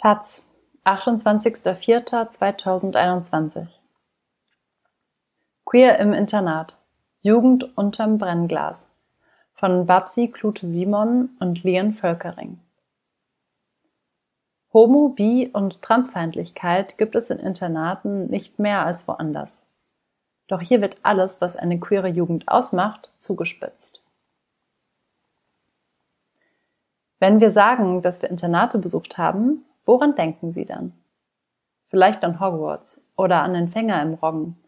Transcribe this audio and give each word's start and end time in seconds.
Taz, 0.00 0.48
28.04.2021 0.84 3.66
Queer 5.64 5.98
im 5.98 6.12
Internat 6.12 6.76
Jugend 7.20 7.76
unterm 7.76 8.18
Brennglas 8.18 8.94
von 9.54 9.86
Babsi 9.86 10.28
Klute-Simon 10.28 11.30
und 11.40 11.64
Lien 11.64 11.92
Völkering 11.92 12.60
Homo-, 14.72 15.08
Bi- 15.08 15.50
und 15.52 15.82
Transfeindlichkeit 15.82 16.96
gibt 16.96 17.16
es 17.16 17.30
in 17.30 17.40
Internaten 17.40 18.28
nicht 18.28 18.60
mehr 18.60 18.86
als 18.86 19.08
woanders. 19.08 19.66
Doch 20.46 20.60
hier 20.60 20.80
wird 20.80 20.98
alles, 21.02 21.40
was 21.40 21.56
eine 21.56 21.80
queere 21.80 22.06
Jugend 22.06 22.46
ausmacht, 22.46 23.10
zugespitzt. 23.16 24.00
Wenn 27.18 27.40
wir 27.40 27.50
sagen, 27.50 28.00
dass 28.00 28.22
wir 28.22 28.30
Internate 28.30 28.78
besucht 28.78 29.18
haben, 29.18 29.64
Woran 29.88 30.14
denken 30.14 30.52
Sie 30.52 30.66
dann? 30.66 30.92
Vielleicht 31.86 32.22
an 32.22 32.40
Hogwarts 32.40 33.02
oder 33.16 33.42
an 33.42 33.54
den 33.54 33.68
Fänger 33.68 34.02
im 34.02 34.12
Roggen, 34.12 34.62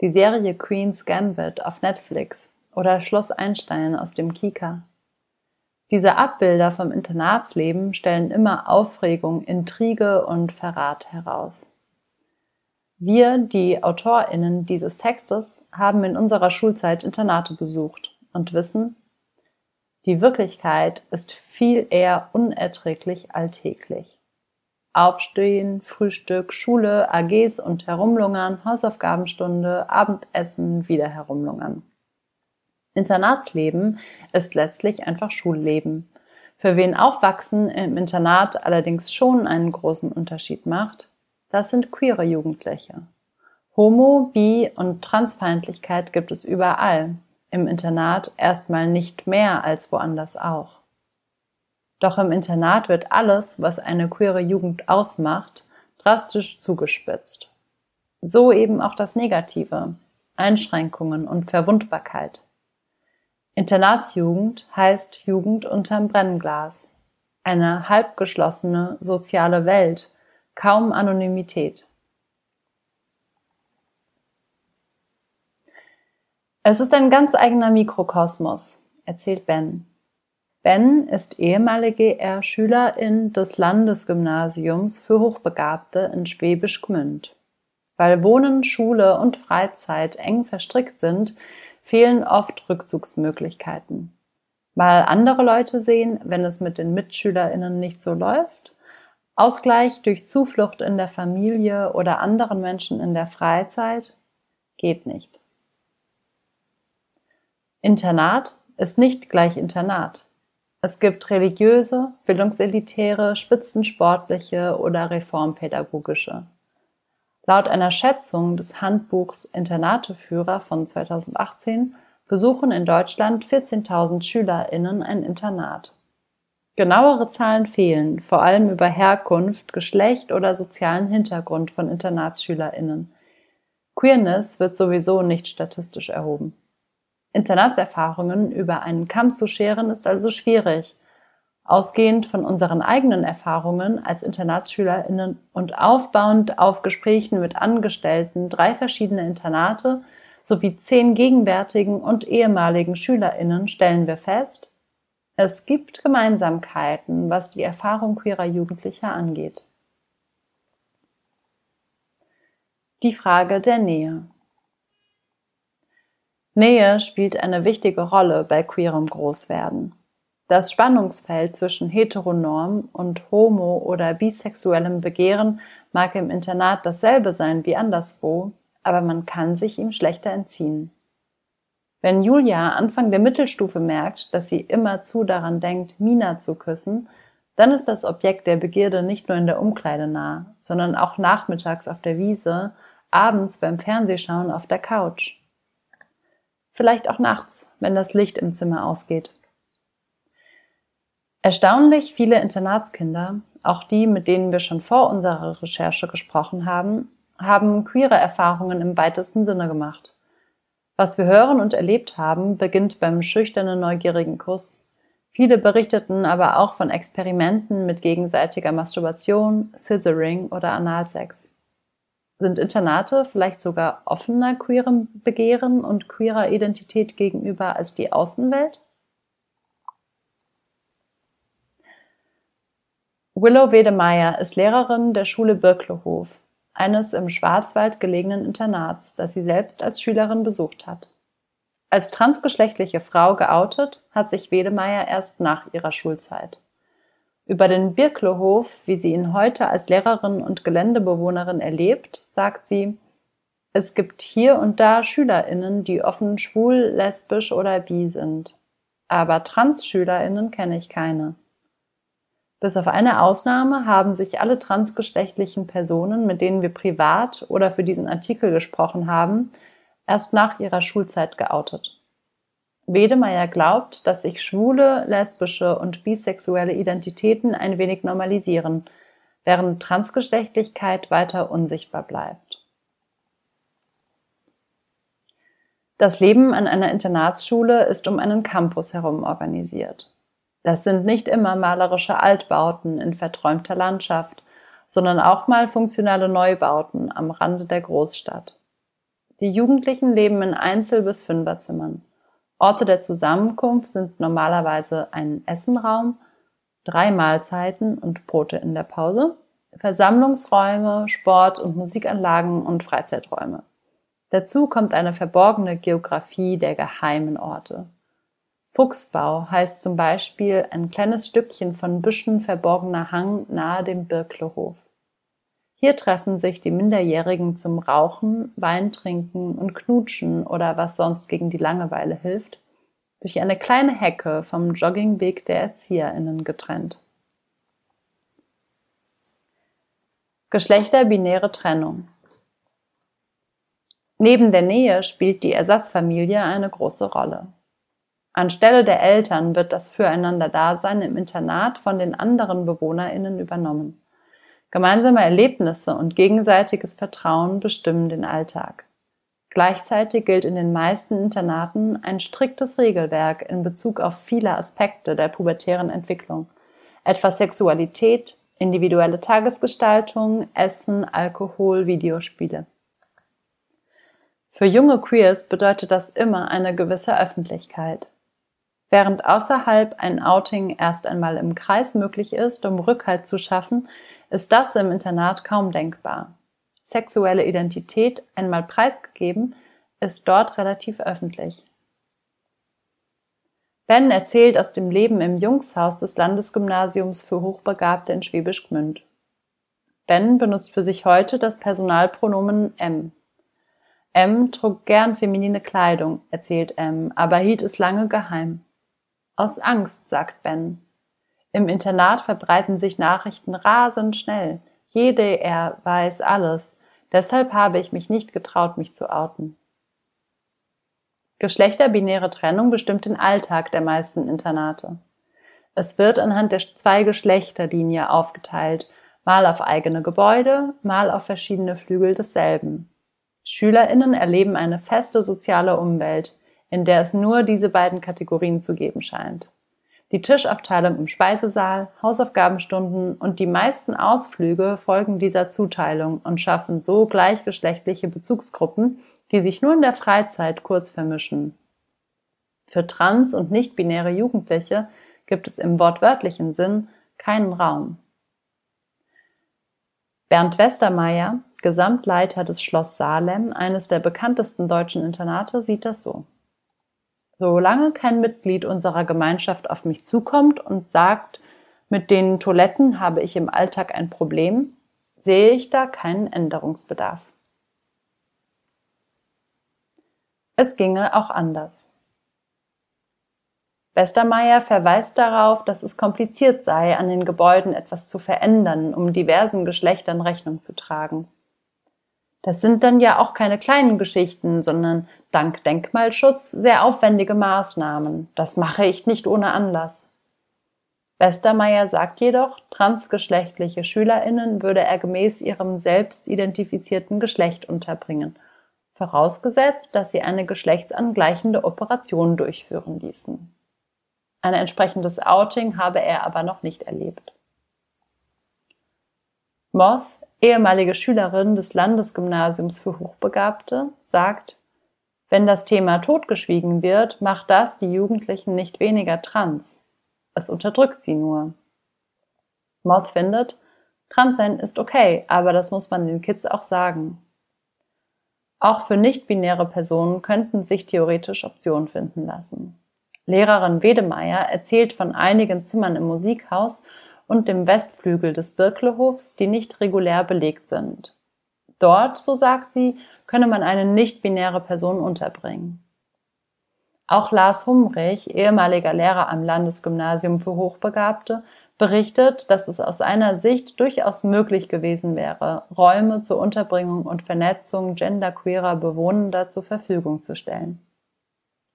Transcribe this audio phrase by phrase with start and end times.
[0.00, 4.82] die Serie Queen's Gambit auf Netflix oder Schloss Einstein aus dem Kika.
[5.90, 11.74] Diese Abbilder vom Internatsleben stellen immer Aufregung, Intrige und Verrat heraus.
[12.96, 18.94] Wir, die AutorInnen dieses Textes, haben in unserer Schulzeit Internate besucht und wissen,
[20.06, 24.19] die Wirklichkeit ist viel eher unerträglich alltäglich.
[24.92, 31.82] Aufstehen, Frühstück, Schule, AGs und herumlungern, Hausaufgabenstunde, Abendessen, wieder herumlungern.
[32.94, 34.00] Internatsleben
[34.32, 36.10] ist letztlich einfach Schulleben.
[36.56, 41.10] Für wen Aufwachsen im Internat allerdings schon einen großen Unterschied macht,
[41.50, 43.02] das sind queere Jugendliche.
[43.76, 47.14] Homo, Bi und Transfeindlichkeit gibt es überall,
[47.50, 50.79] im Internat erstmal nicht mehr als woanders auch.
[52.00, 55.66] Doch im Internat wird alles, was eine queere Jugend ausmacht,
[55.98, 57.50] drastisch zugespitzt.
[58.22, 59.94] So eben auch das Negative,
[60.36, 62.42] Einschränkungen und Verwundbarkeit.
[63.54, 66.94] Internatsjugend heißt Jugend unterm Brennglas,
[67.44, 70.10] eine halbgeschlossene soziale Welt,
[70.54, 71.86] kaum Anonymität.
[76.62, 79.89] Es ist ein ganz eigener Mikrokosmos, erzählt Ben.
[80.62, 87.34] Ben ist ehemalige R-Schülerin des Landesgymnasiums für Hochbegabte in Schwäbisch Gmünd.
[87.96, 91.34] Weil Wohnen, Schule und Freizeit eng verstrickt sind,
[91.82, 94.12] fehlen oft Rückzugsmöglichkeiten.
[94.74, 98.74] Weil andere Leute sehen, wenn es mit den MitschülerInnen nicht so läuft,
[99.40, 104.14] Ausgleich durch Zuflucht in der Familie oder anderen Menschen in der Freizeit
[104.76, 105.40] geht nicht.
[107.80, 110.29] Internat ist nicht gleich Internat.
[110.82, 116.46] Es gibt religiöse, bildungselitäre, spitzensportliche oder reformpädagogische.
[117.46, 121.94] Laut einer Schätzung des Handbuchs Internateführer von 2018
[122.26, 125.96] besuchen in Deutschland 14.000 SchülerInnen ein Internat.
[126.76, 133.12] Genauere Zahlen fehlen, vor allem über Herkunft, Geschlecht oder sozialen Hintergrund von InternatsschülerInnen.
[133.96, 136.56] Queerness wird sowieso nicht statistisch erhoben.
[137.32, 140.96] Internatserfahrungen über einen Kamm zu scheren ist also schwierig.
[141.64, 149.26] Ausgehend von unseren eigenen Erfahrungen als InternatsschülerInnen und aufbauend auf Gesprächen mit Angestellten drei verschiedene
[149.26, 150.02] Internate
[150.42, 154.70] sowie zehn gegenwärtigen und ehemaligen SchülerInnen stellen wir fest,
[155.42, 159.64] es gibt Gemeinsamkeiten, was die Erfahrung queerer Jugendlicher angeht.
[163.02, 164.24] Die Frage der Nähe.
[166.60, 169.94] Nähe spielt eine wichtige Rolle bei queerem Großwerden.
[170.46, 175.60] Das Spannungsfeld zwischen heteronorm und homo- oder bisexuellem Begehren
[175.92, 180.90] mag im Internat dasselbe sein wie anderswo, aber man kann sich ihm schlechter entziehen.
[182.02, 187.08] Wenn Julia Anfang der Mittelstufe merkt, dass sie immerzu daran denkt, Mina zu küssen,
[187.56, 191.88] dann ist das Objekt der Begierde nicht nur in der Umkleide nah, sondern auch nachmittags
[191.88, 192.72] auf der Wiese,
[193.10, 195.39] abends beim Fernsehschauen auf der Couch
[196.80, 199.34] vielleicht auch nachts, wenn das Licht im Zimmer ausgeht.
[201.42, 207.08] Erstaunlich viele Internatskinder, auch die, mit denen wir schon vor unserer Recherche gesprochen haben,
[207.38, 210.14] haben queere Erfahrungen im weitesten Sinne gemacht.
[210.96, 214.82] Was wir hören und erlebt haben, beginnt beim schüchternen, neugierigen Kuss.
[215.32, 221.49] Viele berichteten aber auch von Experimenten mit gegenseitiger Masturbation, Scissoring oder Analsex.
[222.40, 228.80] Sind Internate vielleicht sogar offener queerem Begehren und queerer Identität gegenüber als die Außenwelt?
[233.34, 236.40] Willow Wedemeyer ist Lehrerin der Schule Birklehof,
[236.72, 241.08] eines im Schwarzwald gelegenen Internats, das sie selbst als Schülerin besucht hat.
[241.90, 246.58] Als transgeschlechtliche Frau geoutet hat sich Wedemeyer erst nach ihrer Schulzeit.
[247.50, 252.96] Über den Birklehof, wie sie ihn heute als Lehrerin und Geländebewohnerin erlebt, sagt sie,
[253.72, 258.56] es gibt hier und da SchülerInnen, die offen schwul, lesbisch oder bi sind.
[259.08, 261.34] Aber Trans-SchülerInnen kenne ich keine.
[262.60, 267.82] Bis auf eine Ausnahme haben sich alle transgeschlechtlichen Personen, mit denen wir privat oder für
[267.82, 269.50] diesen Artikel gesprochen haben,
[270.06, 271.99] erst nach ihrer Schulzeit geoutet.
[272.92, 278.84] Wedemeyer glaubt, dass sich schwule, lesbische und bisexuelle Identitäten ein wenig normalisieren,
[279.44, 282.64] während Transgeschlechtlichkeit weiter unsichtbar bleibt.
[285.98, 290.14] Das Leben an einer Internatsschule ist um einen Campus herum organisiert.
[290.62, 294.42] Das sind nicht immer malerische Altbauten in verträumter Landschaft,
[294.86, 298.58] sondern auch mal funktionale Neubauten am Rande der Großstadt.
[299.40, 302.02] Die Jugendlichen leben in Einzel- bis Fünferzimmern.
[302.60, 306.18] Orte der Zusammenkunft sind normalerweise ein Essenraum,
[306.84, 309.36] drei Mahlzeiten und Brote in der Pause,
[309.76, 313.62] Versammlungsräume, Sport- und Musikanlagen und Freizeiträume.
[314.28, 317.86] Dazu kommt eine verborgene Geografie der geheimen Orte.
[318.72, 324.76] Fuchsbau heißt zum Beispiel ein kleines Stückchen von Büschen verborgener Hang nahe dem Birklehof.
[325.82, 331.48] Hier treffen sich die Minderjährigen zum Rauchen, Wein trinken und Knutschen oder was sonst gegen
[331.48, 332.60] die Langeweile hilft,
[333.22, 337.02] durch eine kleine Hecke vom Joggingweg der ErzieherInnen getrennt.
[340.50, 342.08] Geschlechterbinäre Trennung
[344.18, 347.46] Neben der Nähe spielt die Ersatzfamilie eine große Rolle.
[348.34, 353.99] Anstelle der Eltern wird das Füreinander-Dasein im Internat von den anderen BewohnerInnen übernommen.
[354.70, 358.84] Gemeinsame Erlebnisse und gegenseitiges Vertrauen bestimmen den Alltag.
[359.50, 365.26] Gleichzeitig gilt in den meisten Internaten ein striktes Regelwerk in Bezug auf viele Aspekte der
[365.28, 366.48] pubertären Entwicklung,
[367.02, 372.66] etwa Sexualität, individuelle Tagesgestaltung, Essen, Alkohol, Videospiele.
[374.50, 378.08] Für junge Queers bedeutet das immer eine gewisse Öffentlichkeit.
[378.90, 383.88] Während außerhalb ein Outing erst einmal im Kreis möglich ist, um Rückhalt zu schaffen,
[384.30, 386.34] ist das im Internat kaum denkbar.
[386.82, 389.54] Sexuelle Identität, einmal preisgegeben,
[390.00, 391.64] ist dort relativ öffentlich.
[393.86, 399.02] Ben erzählt aus dem Leben im Jungshaus des Landesgymnasiums für Hochbegabte in Schwäbisch Gmünd.
[400.06, 403.12] Ben benutzt für sich heute das Personalpronomen M.
[404.12, 408.64] M trug gern feminine Kleidung, erzählt M, aber hielt es lange geheim.
[409.36, 410.80] Aus Angst, sagt Ben.
[411.52, 414.60] Im Internat verbreiten sich Nachrichten rasend schnell.
[414.90, 416.78] Jede er weiß alles.
[417.12, 419.56] Deshalb habe ich mich nicht getraut, mich zu outen.
[421.38, 424.98] Geschlechterbinäre Trennung bestimmt den Alltag der meisten Internate.
[425.74, 428.88] Es wird anhand der Zwei-Geschlechter-Linie aufgeteilt,
[429.24, 432.90] mal auf eigene Gebäude, mal auf verschiedene Flügel desselben.
[433.44, 436.36] SchülerInnen erleben eine feste soziale Umwelt,
[436.68, 439.50] in der es nur diese beiden Kategorien zu geben scheint.
[440.12, 447.06] Die Tischaufteilung im Speisesaal, Hausaufgabenstunden und die meisten Ausflüge folgen dieser Zuteilung und schaffen so
[447.06, 448.98] gleichgeschlechtliche Bezugsgruppen,
[449.30, 451.56] die sich nur in der Freizeit kurz vermischen.
[452.66, 454.88] Für trans- und nicht-binäre Jugendliche
[455.26, 457.98] gibt es im wortwörtlichen Sinn keinen Raum.
[460.28, 466.24] Bernd Westermeier, Gesamtleiter des Schloss Salem, eines der bekanntesten deutschen Internate, sieht das so.
[467.40, 471.40] Solange kein Mitglied unserer Gemeinschaft auf mich zukommt und sagt,
[471.88, 474.76] mit den Toiletten habe ich im Alltag ein Problem,
[475.22, 477.22] sehe ich da keinen Änderungsbedarf.
[480.56, 481.88] Es ginge auch anders.
[483.94, 489.64] Westermeier verweist darauf, dass es kompliziert sei, an den Gebäuden etwas zu verändern, um diversen
[489.64, 491.26] Geschlechtern Rechnung zu tragen.
[492.42, 498.28] Das sind dann ja auch keine kleinen Geschichten, sondern dank Denkmalschutz sehr aufwendige Maßnahmen.
[498.34, 500.10] Das mache ich nicht ohne Anlass.
[501.18, 508.36] Westermeier sagt jedoch, transgeschlechtliche SchülerInnen würde er gemäß ihrem selbst identifizierten Geschlecht unterbringen,
[508.94, 513.54] vorausgesetzt, dass sie eine geschlechtsangleichende Operation durchführen ließen.
[514.40, 517.34] Ein entsprechendes Outing habe er aber noch nicht erlebt.
[519.72, 520.06] Moth
[520.40, 524.56] ehemalige Schülerin des Landesgymnasiums für Hochbegabte, sagt,
[525.28, 529.84] wenn das Thema totgeschwiegen wird, macht das die Jugendlichen nicht weniger trans.
[530.34, 531.54] Es unterdrückt sie nur.
[532.82, 533.56] Moth findet,
[534.08, 537.18] Transsein ist okay, aber das muss man den Kids auch sagen.
[538.58, 542.76] Auch für nicht-binäre Personen könnten sich theoretisch Optionen finden lassen.
[543.26, 546.82] Lehrerin Wedemeyer erzählt von einigen Zimmern im Musikhaus
[547.30, 551.14] und dem Westflügel des Birklehofs, die nicht regulär belegt sind.
[551.78, 555.80] Dort, so sagt sie, könne man eine nicht-binäre Person unterbringen.
[557.06, 561.44] Auch Lars Humrich, ehemaliger Lehrer am Landesgymnasium für Hochbegabte,
[561.78, 567.94] berichtet, dass es aus seiner Sicht durchaus möglich gewesen wäre, Räume zur Unterbringung und Vernetzung
[567.94, 570.84] genderqueerer Bewohnender zur Verfügung zu stellen.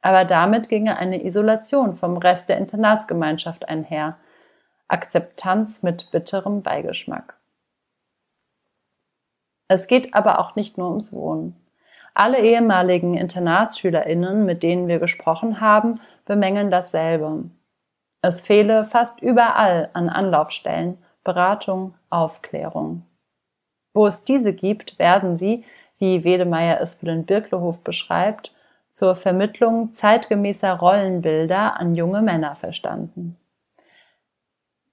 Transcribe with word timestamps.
Aber 0.01 0.25
damit 0.25 0.67
ginge 0.67 0.97
eine 0.97 1.23
Isolation 1.23 1.95
vom 1.95 2.17
Rest 2.17 2.49
der 2.49 2.57
Internatsgemeinschaft 2.57 3.69
einher, 3.69 4.17
Akzeptanz 4.87 5.83
mit 5.83 6.11
bitterem 6.11 6.61
Beigeschmack. 6.61 7.37
Es 9.67 9.87
geht 9.87 10.13
aber 10.13 10.39
auch 10.39 10.55
nicht 10.55 10.77
nur 10.77 10.89
ums 10.89 11.11
Wohnen. 11.11 11.55
Alle 12.13 12.39
ehemaligen 12.39 13.17
InternatsschülerInnen, 13.17 14.45
mit 14.45 14.63
denen 14.63 14.87
wir 14.87 14.99
gesprochen 14.99 15.59
haben, 15.59 15.99
bemängeln 16.25 16.71
dasselbe. 16.71 17.49
Es 18.21 18.41
fehle 18.41 18.85
fast 18.85 19.21
überall 19.21 19.89
an 19.93 20.09
Anlaufstellen, 20.09 20.97
Beratung, 21.23 21.95
Aufklärung. 22.09 23.03
Wo 23.93 24.05
es 24.07 24.23
diese 24.23 24.53
gibt, 24.53 24.99
werden 24.99 25.35
sie, 25.35 25.65
wie 25.97 26.23
Wedemeyer 26.23 26.79
es 26.79 26.95
für 26.95 27.07
den 27.07 27.25
Birklehof 27.25 27.81
beschreibt, 27.81 28.53
zur 28.89 29.15
Vermittlung 29.15 29.91
zeitgemäßer 29.91 30.73
Rollenbilder 30.73 31.79
an 31.79 31.95
junge 31.95 32.21
Männer 32.21 32.55
verstanden. 32.55 33.37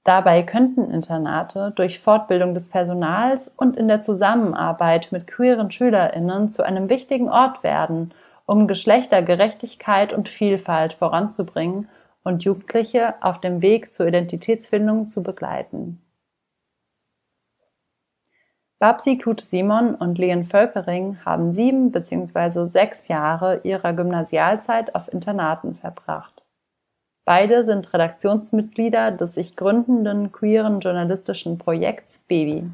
Dabei 0.04 0.42
könnten 0.42 0.90
Internate 0.90 1.72
durch 1.76 2.00
Fortbildung 2.00 2.54
des 2.54 2.68
Personals 2.68 3.48
und 3.48 3.76
in 3.76 3.86
der 3.86 4.02
Zusammenarbeit 4.02 5.12
mit 5.12 5.28
queeren 5.28 5.70
Schülerinnen 5.70 6.50
zu 6.50 6.64
einem 6.64 6.88
wichtigen 6.88 7.28
Ort 7.28 7.62
werden, 7.62 8.12
um 8.44 8.66
Geschlechtergerechtigkeit 8.66 10.12
und 10.12 10.28
Vielfalt 10.28 10.92
voranzubringen 10.92 11.88
und 12.24 12.42
Jugendliche 12.42 13.14
auf 13.20 13.40
dem 13.40 13.62
Weg 13.62 13.94
zur 13.94 14.06
Identitätsfindung 14.06 15.06
zu 15.06 15.22
begleiten. 15.22 16.02
Babsi 18.80 19.16
Klute-Simon 19.16 19.94
und 19.94 20.18
Lehen 20.18 20.42
Völkering 20.42 21.24
haben 21.24 21.52
sieben 21.52 21.92
bzw. 21.92 22.66
sechs 22.66 23.06
Jahre 23.06 23.60
ihrer 23.62 23.92
Gymnasialzeit 23.92 24.96
auf 24.96 25.12
Internaten 25.12 25.76
verbracht. 25.76 26.41
Beide 27.34 27.64
sind 27.64 27.94
Redaktionsmitglieder 27.94 29.10
des 29.10 29.32
sich 29.32 29.56
gründenden 29.56 30.32
queeren 30.32 30.80
journalistischen 30.80 31.56
Projekts 31.56 32.20
Baby. 32.28 32.64